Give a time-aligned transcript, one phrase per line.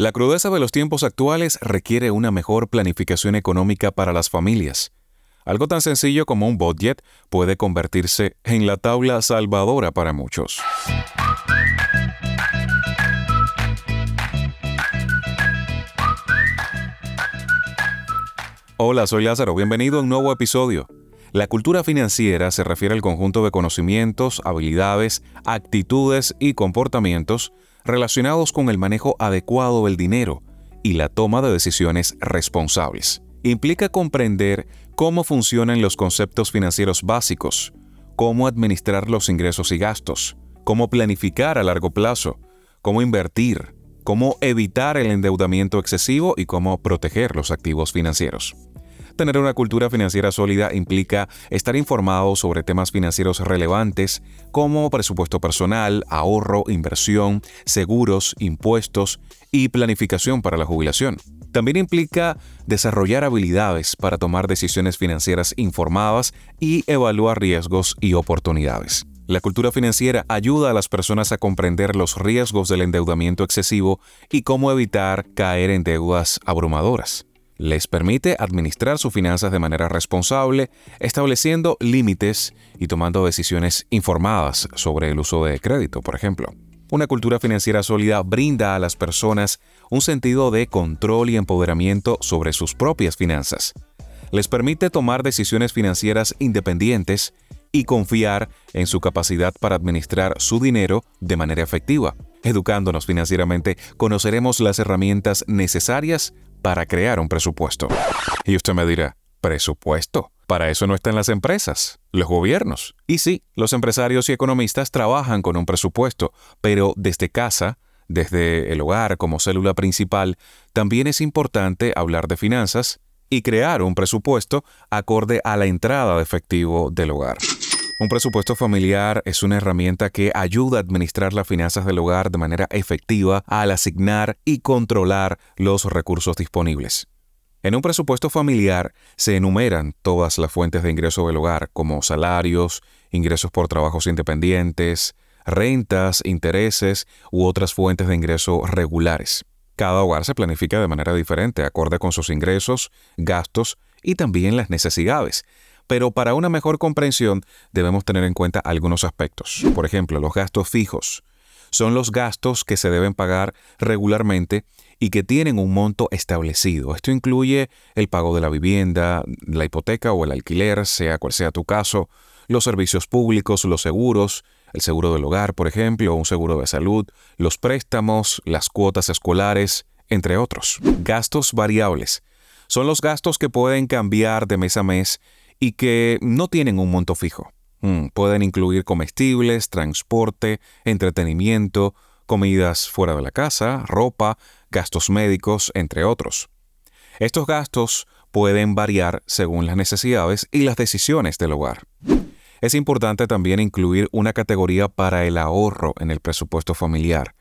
[0.00, 4.92] La crudeza de los tiempos actuales requiere una mejor planificación económica para las familias.
[5.44, 10.60] Algo tan sencillo como un budget puede convertirse en la tabla salvadora para muchos.
[18.76, 20.86] Hola, soy Lázaro, bienvenido a un nuevo episodio.
[21.32, 27.52] La cultura financiera se refiere al conjunto de conocimientos, habilidades, actitudes y comportamientos
[27.88, 30.42] relacionados con el manejo adecuado del dinero
[30.82, 33.22] y la toma de decisiones responsables.
[33.42, 37.72] Implica comprender cómo funcionan los conceptos financieros básicos,
[38.14, 42.38] cómo administrar los ingresos y gastos, cómo planificar a largo plazo,
[42.82, 43.74] cómo invertir,
[44.04, 48.54] cómo evitar el endeudamiento excesivo y cómo proteger los activos financieros.
[49.18, 54.22] Tener una cultura financiera sólida implica estar informado sobre temas financieros relevantes
[54.52, 59.18] como presupuesto personal, ahorro, inversión, seguros, impuestos
[59.50, 61.16] y planificación para la jubilación.
[61.50, 69.04] También implica desarrollar habilidades para tomar decisiones financieras informadas y evaluar riesgos y oportunidades.
[69.26, 73.98] La cultura financiera ayuda a las personas a comprender los riesgos del endeudamiento excesivo
[74.30, 77.27] y cómo evitar caer en deudas abrumadoras
[77.58, 80.70] les permite administrar sus finanzas de manera responsable,
[81.00, 86.54] estableciendo límites y tomando decisiones informadas sobre el uso de crédito, por ejemplo.
[86.90, 92.54] Una cultura financiera sólida brinda a las personas un sentido de control y empoderamiento sobre
[92.54, 93.74] sus propias finanzas.
[94.30, 97.34] Les permite tomar decisiones financieras independientes
[97.72, 102.14] y confiar en su capacidad para administrar su dinero de manera efectiva.
[102.42, 107.88] Educándonos financieramente, conoceremos las herramientas necesarias para crear un presupuesto.
[108.44, 110.32] Y usted me dirá, ¿presupuesto?
[110.46, 112.94] Para eso no están las empresas, los gobiernos.
[113.06, 117.78] Y sí, los empresarios y economistas trabajan con un presupuesto, pero desde casa,
[118.08, 120.38] desde el hogar como célula principal,
[120.72, 126.22] también es importante hablar de finanzas y crear un presupuesto acorde a la entrada de
[126.22, 127.36] efectivo del hogar.
[128.00, 132.38] Un presupuesto familiar es una herramienta que ayuda a administrar las finanzas del hogar de
[132.38, 137.08] manera efectiva al asignar y controlar los recursos disponibles.
[137.64, 142.82] En un presupuesto familiar se enumeran todas las fuentes de ingreso del hogar, como salarios,
[143.10, 149.44] ingresos por trabajos independientes, rentas, intereses u otras fuentes de ingreso regulares.
[149.74, 154.70] Cada hogar se planifica de manera diferente, acorde con sus ingresos, gastos y también las
[154.70, 155.44] necesidades,
[155.88, 159.64] pero para una mejor comprensión debemos tener en cuenta algunos aspectos.
[159.74, 161.24] Por ejemplo, los gastos fijos.
[161.70, 164.64] Son los gastos que se deben pagar regularmente
[165.00, 166.94] y que tienen un monto establecido.
[166.94, 171.50] Esto incluye el pago de la vivienda, la hipoteca o el alquiler, sea cual sea
[171.50, 172.08] tu caso,
[172.46, 177.06] los servicios públicos, los seguros, el seguro del hogar, por ejemplo, un seguro de salud,
[177.36, 180.78] los préstamos, las cuotas escolares, entre otros.
[181.02, 182.22] Gastos variables.
[182.66, 185.20] Son los gastos que pueden cambiar de mes a mes
[185.60, 187.52] y que no tienen un monto fijo.
[187.80, 191.94] Mm, pueden incluir comestibles, transporte, entretenimiento,
[192.26, 194.38] comidas fuera de la casa, ropa,
[194.70, 196.48] gastos médicos, entre otros.
[197.18, 201.84] Estos gastos pueden variar según las necesidades y las decisiones del hogar.
[202.60, 207.34] Es importante también incluir una categoría para el ahorro en el presupuesto familiar.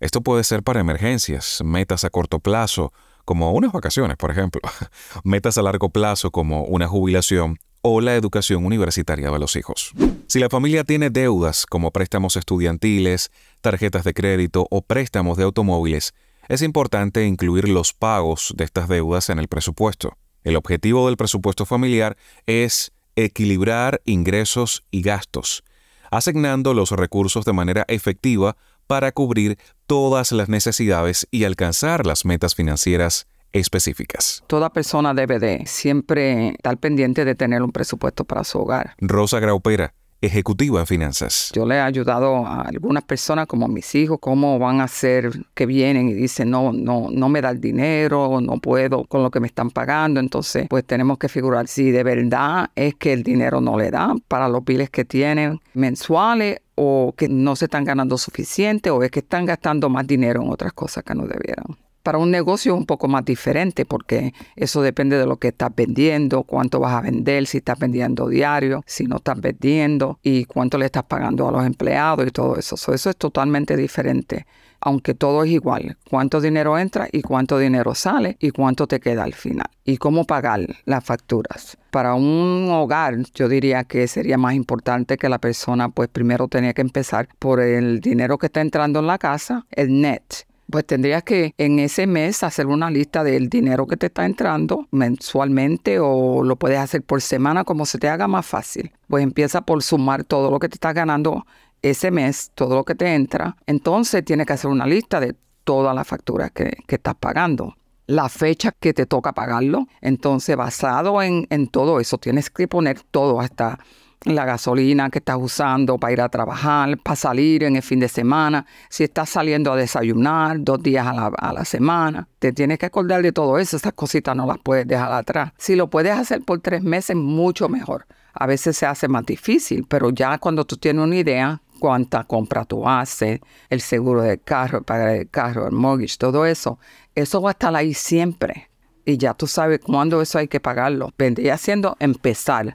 [0.00, 2.92] Esto puede ser para emergencias, metas a corto plazo
[3.26, 4.62] como unas vacaciones, por ejemplo,
[5.24, 9.92] metas a largo plazo como una jubilación o la educación universitaria de los hijos.
[10.28, 16.14] Si la familia tiene deudas como préstamos estudiantiles, tarjetas de crédito o préstamos de automóviles,
[16.48, 20.16] es importante incluir los pagos de estas deudas en el presupuesto.
[20.44, 22.16] El objetivo del presupuesto familiar
[22.46, 25.64] es equilibrar ingresos y gastos,
[26.10, 32.54] asignando los recursos de manera efectiva para cubrir todas las necesidades y alcanzar las metas
[32.54, 34.44] financieras específicas.
[34.46, 38.94] Toda persona debe de siempre estar pendiente de tener un presupuesto para su hogar.
[38.98, 41.50] Rosa Graupera, ejecutiva en finanzas.
[41.54, 45.66] Yo le he ayudado a algunas personas como mis hijos, cómo van a ser que
[45.66, 49.40] vienen y dicen, no, no, no me da el dinero, no puedo con lo que
[49.40, 50.20] me están pagando.
[50.20, 54.14] Entonces, pues tenemos que figurar si de verdad es que el dinero no le da
[54.28, 59.10] para los biles que tienen mensuales o que no se están ganando suficiente o es
[59.10, 61.85] que están gastando más dinero en otras cosas que no debieran.
[62.06, 65.74] Para un negocio es un poco más diferente porque eso depende de lo que estás
[65.74, 70.78] vendiendo, cuánto vas a vender, si estás vendiendo diario, si no estás vendiendo y cuánto
[70.78, 72.76] le estás pagando a los empleados y todo eso.
[72.76, 74.46] eso es totalmente diferente
[74.78, 79.24] aunque todo es igual, cuánto dinero entra y cuánto dinero sale y cuánto te queda
[79.24, 81.76] al final y cómo pagar las facturas.
[81.90, 86.72] Para un hogar yo diría que sería más importante que la persona pues primero tenía
[86.72, 90.22] que empezar por el dinero que está entrando en la casa, el net,
[90.70, 94.88] Pues tendrías que en ese mes hacer una lista del dinero que te está entrando
[94.90, 98.92] mensualmente o lo puedes hacer por semana como se te haga más fácil.
[99.08, 101.46] Pues empieza por sumar todo lo que te estás ganando
[101.82, 103.56] ese mes, todo lo que te entra.
[103.66, 107.74] Entonces tienes que hacer una lista de todas las facturas que, que estás pagando
[108.06, 109.86] la fecha que te toca pagarlo.
[110.00, 113.78] Entonces, basado en, en, todo eso, tienes que poner todo, hasta
[114.24, 118.08] la gasolina que estás usando para ir a trabajar, para salir en el fin de
[118.08, 122.28] semana, si estás saliendo a desayunar dos días a la, semana.
[122.38, 125.52] Te tienes que acordar de todo eso, esas cositas no las puedes dejar atrás.
[125.58, 128.06] Si lo puedes hacer por tres meses, mucho mejor.
[128.32, 132.64] A veces se hace más difícil, pero ya cuando tú tienes una idea, cuánta compra
[132.64, 133.40] tú haces,
[133.70, 136.78] el seguro del carro, pagar el carro, el mortgage, todo eso,
[137.14, 138.70] eso va a estar ahí siempre.
[139.04, 141.12] Y ya tú sabes cuándo eso hay que pagarlo.
[141.16, 142.74] Vendría siendo empezar.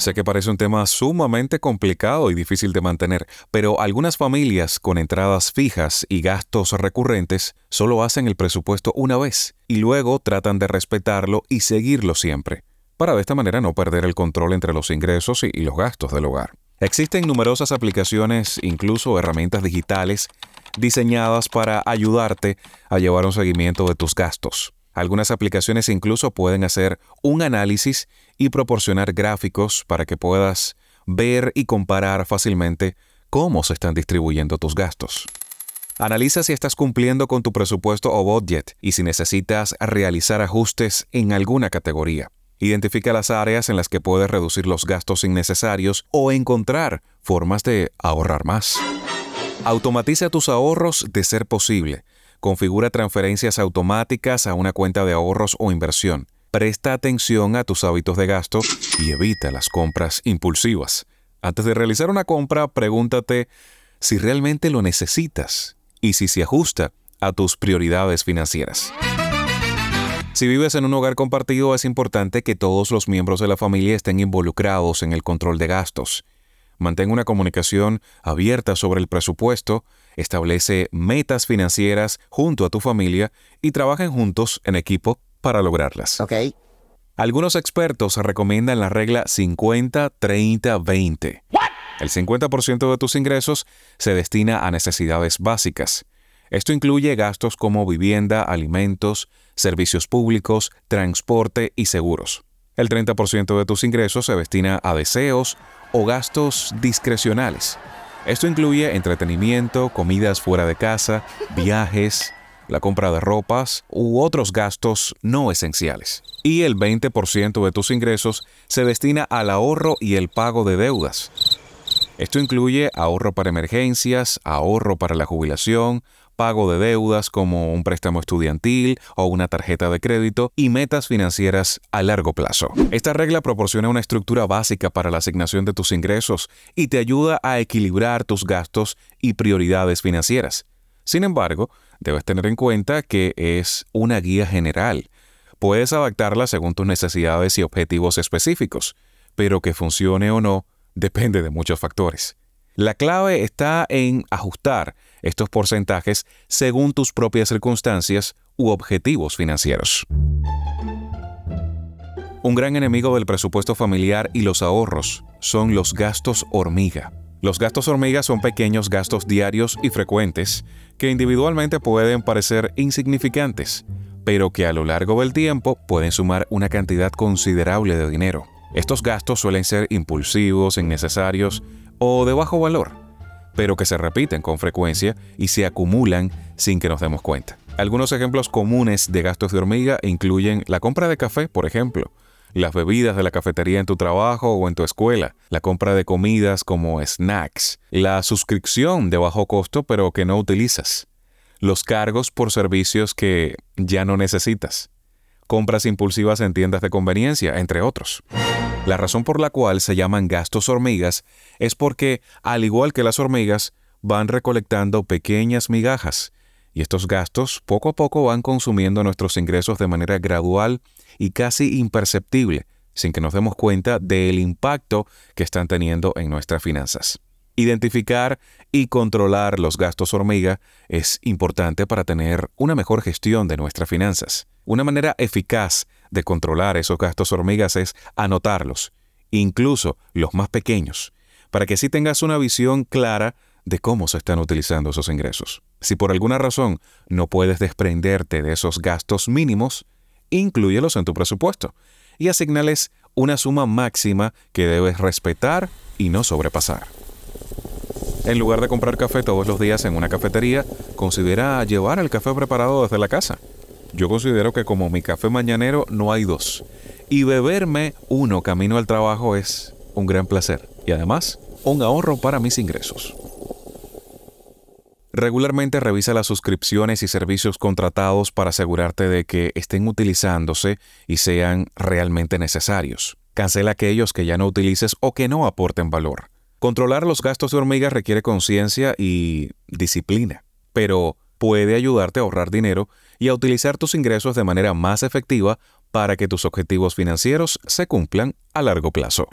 [0.00, 4.96] Sé que parece un tema sumamente complicado y difícil de mantener, pero algunas familias con
[4.96, 10.68] entradas fijas y gastos recurrentes solo hacen el presupuesto una vez y luego tratan de
[10.68, 12.64] respetarlo y seguirlo siempre,
[12.96, 16.24] para de esta manera no perder el control entre los ingresos y los gastos del
[16.24, 16.52] hogar.
[16.78, 20.28] Existen numerosas aplicaciones, incluso herramientas digitales,
[20.78, 22.56] diseñadas para ayudarte
[22.88, 24.72] a llevar un seguimiento de tus gastos.
[24.92, 30.76] Algunas aplicaciones incluso pueden hacer un análisis y proporcionar gráficos para que puedas
[31.06, 32.96] ver y comparar fácilmente
[33.30, 35.26] cómo se están distribuyendo tus gastos.
[35.98, 41.32] Analiza si estás cumpliendo con tu presupuesto o budget y si necesitas realizar ajustes en
[41.32, 42.30] alguna categoría.
[42.58, 47.92] Identifica las áreas en las que puedes reducir los gastos innecesarios o encontrar formas de
[47.98, 48.78] ahorrar más.
[49.64, 52.04] Automatiza tus ahorros de ser posible
[52.40, 56.26] Configura transferencias automáticas a una cuenta de ahorros o inversión.
[56.50, 58.60] Presta atención a tus hábitos de gasto
[58.98, 61.06] y evita las compras impulsivas.
[61.42, 63.48] Antes de realizar una compra, pregúntate
[64.00, 68.90] si realmente lo necesitas y si se ajusta a tus prioridades financieras.
[70.32, 73.94] Si vives en un hogar compartido, es importante que todos los miembros de la familia
[73.94, 76.24] estén involucrados en el control de gastos.
[76.78, 79.84] Mantén una comunicación abierta sobre el presupuesto
[80.16, 86.18] establece metas financieras junto a tu familia y trabajen juntos en equipo para lograrlas.
[87.16, 91.42] Algunos expertos recomiendan la regla 50-30-20.
[92.00, 93.66] El 50% de tus ingresos
[93.98, 96.06] se destina a necesidades básicas.
[96.48, 102.42] Esto incluye gastos como vivienda, alimentos, servicios públicos, transporte y seguros.
[102.76, 105.58] El 30% de tus ingresos se destina a deseos
[105.92, 107.78] o gastos discrecionales.
[108.26, 111.24] Esto incluye entretenimiento, comidas fuera de casa,
[111.56, 112.34] viajes,
[112.68, 116.22] la compra de ropas u otros gastos no esenciales.
[116.42, 121.32] Y el 20% de tus ingresos se destina al ahorro y el pago de deudas.
[122.18, 126.02] Esto incluye ahorro para emergencias, ahorro para la jubilación,
[126.40, 131.82] pago de deudas como un préstamo estudiantil o una tarjeta de crédito y metas financieras
[131.92, 132.72] a largo plazo.
[132.92, 137.40] Esta regla proporciona una estructura básica para la asignación de tus ingresos y te ayuda
[137.42, 140.64] a equilibrar tus gastos y prioridades financieras.
[141.04, 145.10] Sin embargo, debes tener en cuenta que es una guía general.
[145.58, 148.96] Puedes adaptarla según tus necesidades y objetivos específicos,
[149.34, 150.64] pero que funcione o no
[150.94, 152.38] depende de muchos factores.
[152.76, 160.04] La clave está en ajustar estos porcentajes según tus propias circunstancias u objetivos financieros.
[162.42, 167.12] Un gran enemigo del presupuesto familiar y los ahorros son los gastos hormiga.
[167.42, 170.64] Los gastos hormiga son pequeños gastos diarios y frecuentes
[170.98, 173.84] que individualmente pueden parecer insignificantes,
[174.24, 178.44] pero que a lo largo del tiempo pueden sumar una cantidad considerable de dinero.
[178.74, 181.62] Estos gastos suelen ser impulsivos, innecesarios
[181.98, 182.92] o de bajo valor,
[183.54, 187.58] pero que se repiten con frecuencia y se acumulan sin que nos demos cuenta.
[187.76, 192.12] Algunos ejemplos comunes de gastos de hormiga incluyen la compra de café, por ejemplo,
[192.52, 196.04] las bebidas de la cafetería en tu trabajo o en tu escuela, la compra de
[196.04, 201.06] comidas como snacks, la suscripción de bajo costo pero que no utilizas,
[201.58, 204.90] los cargos por servicios que ya no necesitas,
[205.46, 208.22] compras impulsivas en tiendas de conveniencia, entre otros.
[208.90, 211.24] La razón por la cual se llaman gastos hormigas
[211.60, 216.32] es porque, al igual que las hormigas, van recolectando pequeñas migajas,
[216.72, 220.80] y estos gastos poco a poco van consumiendo nuestros ingresos de manera gradual
[221.18, 225.06] y casi imperceptible, sin que nos demos cuenta del impacto
[225.36, 227.20] que están teniendo en nuestras finanzas.
[227.54, 228.40] Identificar
[228.72, 234.48] y controlar los gastos hormiga es importante para tener una mejor gestión de nuestras finanzas.
[234.64, 238.92] Una manera eficaz de controlar esos gastos hormigas es anotarlos,
[239.30, 241.12] incluso los más pequeños,
[241.50, 245.62] para que así tengas una visión clara de cómo se están utilizando esos ingresos.
[245.80, 249.84] Si por alguna razón no puedes desprenderte de esos gastos mínimos,
[250.30, 251.74] inclúyelos en tu presupuesto
[252.18, 256.86] y asignales una suma máxima que debes respetar y no sobrepasar.
[258.24, 260.64] En lugar de comprar café todos los días en una cafetería,
[260.94, 263.38] considera llevar el café preparado desde la casa.
[263.92, 266.64] Yo considero que como mi café mañanero no hay dos.
[267.08, 270.68] Y beberme uno camino al trabajo es un gran placer.
[270.86, 273.14] Y además, un ahorro para mis ingresos.
[275.12, 280.78] Regularmente revisa las suscripciones y servicios contratados para asegurarte de que estén utilizándose
[281.08, 283.16] y sean realmente necesarios.
[283.34, 286.30] Cancela aquellos que ya no utilices o que no aporten valor.
[286.60, 292.88] Controlar los gastos de hormiga requiere conciencia y disciplina, pero puede ayudarte a ahorrar dinero
[293.20, 295.60] y a utilizar tus ingresos de manera más efectiva
[295.92, 299.28] para que tus objetivos financieros se cumplan a largo plazo.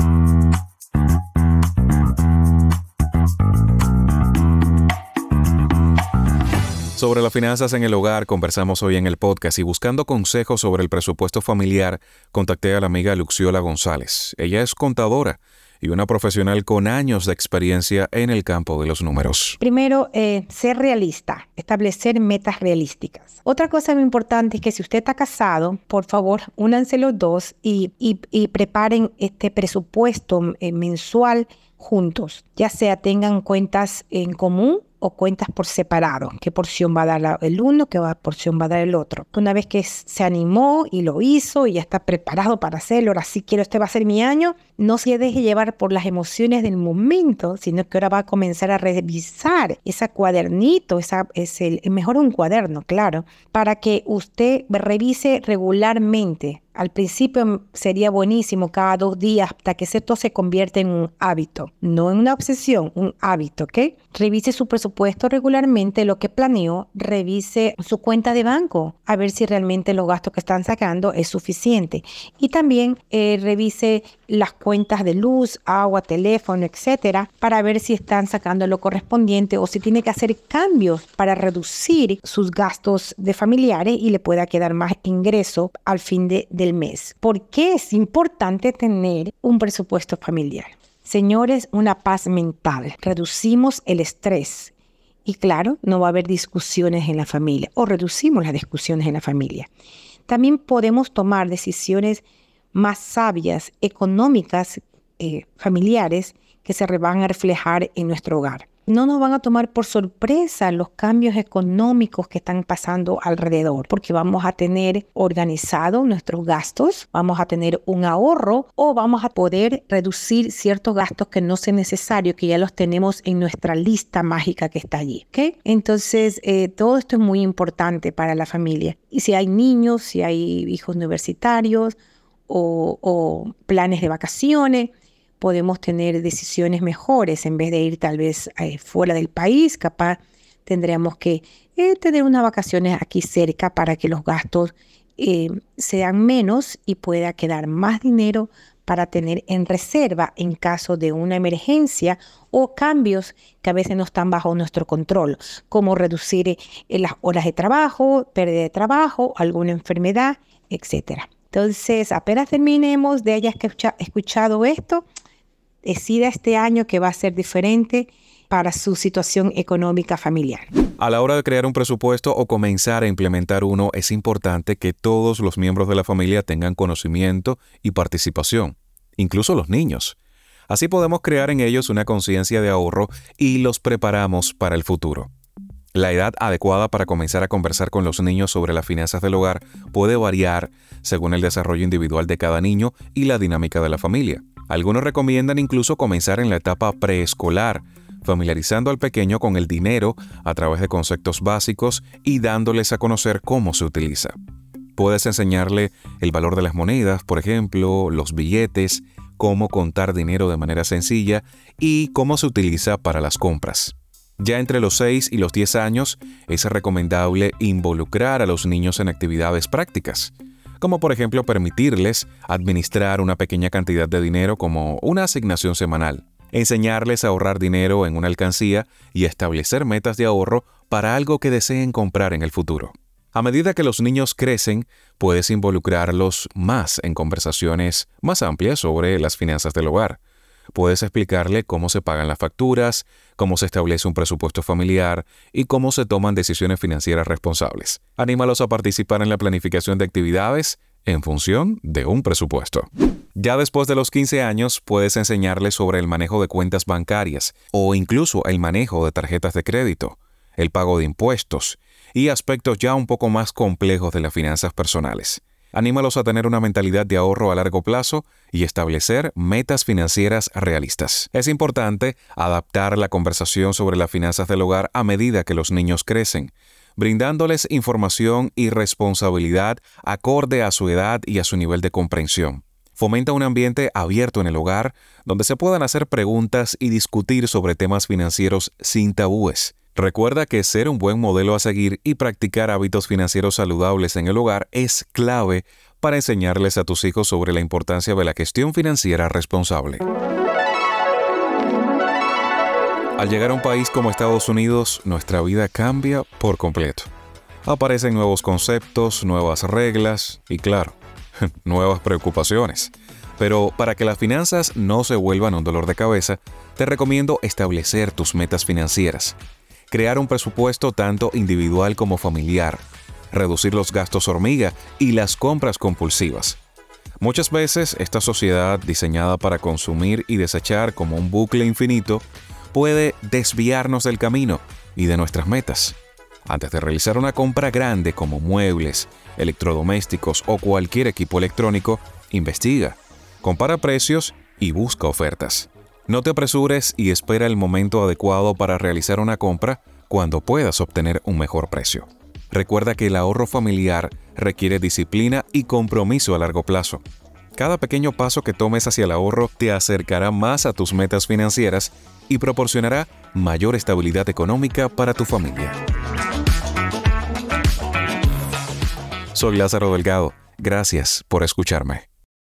[6.97, 10.81] Sobre las finanzas en el hogar conversamos hoy en el podcast y buscando consejos sobre
[10.81, 12.01] el presupuesto familiar,
[12.31, 14.33] contacté a la amiga Luxiola González.
[14.37, 15.39] Ella es contadora
[15.81, 19.57] y una profesional con años de experiencia en el campo de los números.
[19.59, 23.41] Primero, eh, ser realista, establecer metas realísticas.
[23.43, 27.55] Otra cosa muy importante es que si usted está casado, por favor, únanse los dos
[27.61, 35.11] y, y preparen este presupuesto eh, mensual juntos, ya sea tengan cuentas en común o
[35.11, 38.79] cuentas por separado, qué porción va a dar el uno, qué porción va a dar
[38.79, 39.27] el otro.
[39.35, 43.23] Una vez que se animó y lo hizo y ya está preparado para hacerlo, ahora
[43.23, 46.63] sí quiero, este va a ser mi año, no se deje llevar por las emociones
[46.63, 51.81] del momento, sino que ahora va a comenzar a revisar ese cuadernito, esa, es el,
[51.89, 59.17] mejor un cuaderno, claro, para que usted revise regularmente al principio sería buenísimo cada dos
[59.17, 63.63] días hasta que esto se convierte en un hábito, no en una obsesión, un hábito,
[63.63, 63.95] ¿ok?
[64.13, 64.86] Revise su presupuesto
[65.29, 70.33] regularmente, lo que planeó, revise su cuenta de banco, a ver si realmente los gastos
[70.33, 72.03] que están sacando es suficiente.
[72.39, 78.27] Y también eh, revise las cuentas de luz, agua, teléfono, etcétera, para ver si están
[78.27, 83.97] sacando lo correspondiente o si tiene que hacer cambios para reducir sus gastos de familiares
[83.99, 87.15] y le pueda quedar más ingreso al fin de, del mes.
[87.19, 90.65] ¿Por qué es importante tener un presupuesto familiar?
[91.07, 92.93] Señores, una paz mental.
[93.01, 94.73] Reducimos el estrés.
[95.27, 99.13] Y claro, no va a haber discusiones en la familia o reducimos las discusiones en
[99.13, 99.69] la familia.
[100.25, 102.23] También podemos tomar decisiones
[102.71, 104.79] más sabias, económicas,
[105.19, 109.71] eh, familiares, que se van a reflejar en nuestro hogar no nos van a tomar
[109.71, 116.45] por sorpresa los cambios económicos que están pasando alrededor, porque vamos a tener organizado nuestros
[116.45, 121.57] gastos, vamos a tener un ahorro o vamos a poder reducir ciertos gastos que no
[121.57, 125.25] sean necesarios, que ya los tenemos en nuestra lista mágica que está allí.
[125.27, 125.57] ¿okay?
[125.65, 128.97] Entonces, eh, todo esto es muy importante para la familia.
[129.09, 131.97] Y si hay niños, si hay hijos universitarios
[132.47, 134.91] o, o planes de vacaciones,
[135.39, 140.19] podemos tener decisiones mejores en vez de ir tal vez eh, fuera del país, capaz
[140.63, 141.43] tendríamos que
[141.75, 144.73] eh, tener unas vacaciones aquí cerca para que los gastos
[145.17, 148.49] eh, sean menos y pueda quedar más dinero
[148.85, 152.19] para tener en reserva en caso de una emergencia
[152.51, 157.51] o cambios que a veces no están bajo nuestro control, como reducir las horas de
[157.51, 160.37] trabajo, pérdida de trabajo, alguna enfermedad,
[160.69, 161.23] etc.
[161.51, 163.55] Entonces, apenas terminemos de hayas
[163.99, 165.05] escuchado esto,
[165.87, 168.09] decida este año que va a ser diferente
[168.49, 170.67] para su situación económica familiar.
[170.97, 174.93] A la hora de crear un presupuesto o comenzar a implementar uno, es importante que
[174.93, 178.77] todos los miembros de la familia tengan conocimiento y participación,
[179.15, 180.17] incluso los niños.
[180.67, 185.31] Así podemos crear en ellos una conciencia de ahorro y los preparamos para el futuro.
[185.93, 189.65] La edad adecuada para comenzar a conversar con los niños sobre las finanzas del hogar
[189.93, 190.69] puede variar
[191.01, 194.43] según el desarrollo individual de cada niño y la dinámica de la familia.
[194.67, 197.83] Algunos recomiendan incluso comenzar en la etapa preescolar,
[198.23, 203.41] familiarizando al pequeño con el dinero a través de conceptos básicos y dándoles a conocer
[203.41, 204.29] cómo se utiliza.
[204.95, 209.03] Puedes enseñarle el valor de las monedas, por ejemplo, los billetes,
[209.37, 211.43] cómo contar dinero de manera sencilla
[211.79, 213.95] y cómo se utiliza para las compras.
[214.39, 219.07] Ya entre los 6 y los 10 años es recomendable involucrar a los niños en
[219.07, 220.33] actividades prácticas
[220.79, 227.23] como por ejemplo permitirles administrar una pequeña cantidad de dinero como una asignación semanal, enseñarles
[227.23, 231.91] a ahorrar dinero en una alcancía y establecer metas de ahorro para algo que deseen
[231.91, 232.91] comprar en el futuro.
[233.31, 239.37] A medida que los niños crecen, puedes involucrarlos más en conversaciones más amplias sobre las
[239.37, 240.19] finanzas del hogar.
[240.73, 243.05] Puedes explicarle cómo se pagan las facturas,
[243.35, 248.01] cómo se establece un presupuesto familiar y cómo se toman decisiones financieras responsables.
[248.15, 252.87] Anímalos a participar en la planificación de actividades en función de un presupuesto.
[253.33, 257.95] Ya después de los 15 años puedes enseñarles sobre el manejo de cuentas bancarias o
[257.95, 260.19] incluso el manejo de tarjetas de crédito,
[260.55, 261.79] el pago de impuestos
[262.13, 265.41] y aspectos ya un poco más complejos de las finanzas personales.
[265.71, 271.29] Anímalos a tener una mentalidad de ahorro a largo plazo y establecer metas financieras realistas.
[271.33, 276.03] Es importante adaptar la conversación sobre las finanzas del hogar a medida que los niños
[276.03, 276.51] crecen,
[276.95, 282.63] brindándoles información y responsabilidad acorde a su edad y a su nivel de comprensión.
[282.93, 287.75] Fomenta un ambiente abierto en el hogar donde se puedan hacer preguntas y discutir sobre
[287.75, 289.75] temas financieros sin tabúes.
[289.97, 294.37] Recuerda que ser un buen modelo a seguir y practicar hábitos financieros saludables en el
[294.37, 295.65] hogar es clave
[295.99, 299.97] para enseñarles a tus hijos sobre la importancia de la gestión financiera responsable.
[303.17, 307.01] Al llegar a un país como Estados Unidos, nuestra vida cambia por completo.
[307.65, 310.93] Aparecen nuevos conceptos, nuevas reglas y claro,
[311.63, 312.91] nuevas preocupaciones.
[313.39, 316.39] Pero para que las finanzas no se vuelvan un dolor de cabeza,
[316.75, 319.35] te recomiendo establecer tus metas financieras,
[319.89, 322.77] crear un presupuesto tanto individual como familiar,
[323.31, 326.57] reducir los gastos hormiga y las compras compulsivas.
[327.19, 332.21] Muchas veces esta sociedad diseñada para consumir y desechar como un bucle infinito
[332.73, 334.59] puede desviarnos del camino
[334.95, 335.95] y de nuestras metas.
[336.47, 341.99] Antes de realizar una compra grande como muebles, electrodomésticos o cualquier equipo electrónico,
[342.31, 342.95] investiga,
[343.41, 345.69] compara precios y busca ofertas.
[346.07, 351.21] No te apresures y espera el momento adecuado para realizar una compra cuando puedas obtener
[351.25, 352.07] un mejor precio.
[352.49, 357.01] Recuerda que el ahorro familiar requiere disciplina y compromiso a largo plazo.
[357.57, 361.91] Cada pequeño paso que tomes hacia el ahorro te acercará más a tus metas financieras
[362.29, 365.73] y proporcionará mayor estabilidad económica para tu familia.
[369.33, 370.33] Soy Lázaro Delgado.
[370.57, 372.16] Gracias por escucharme.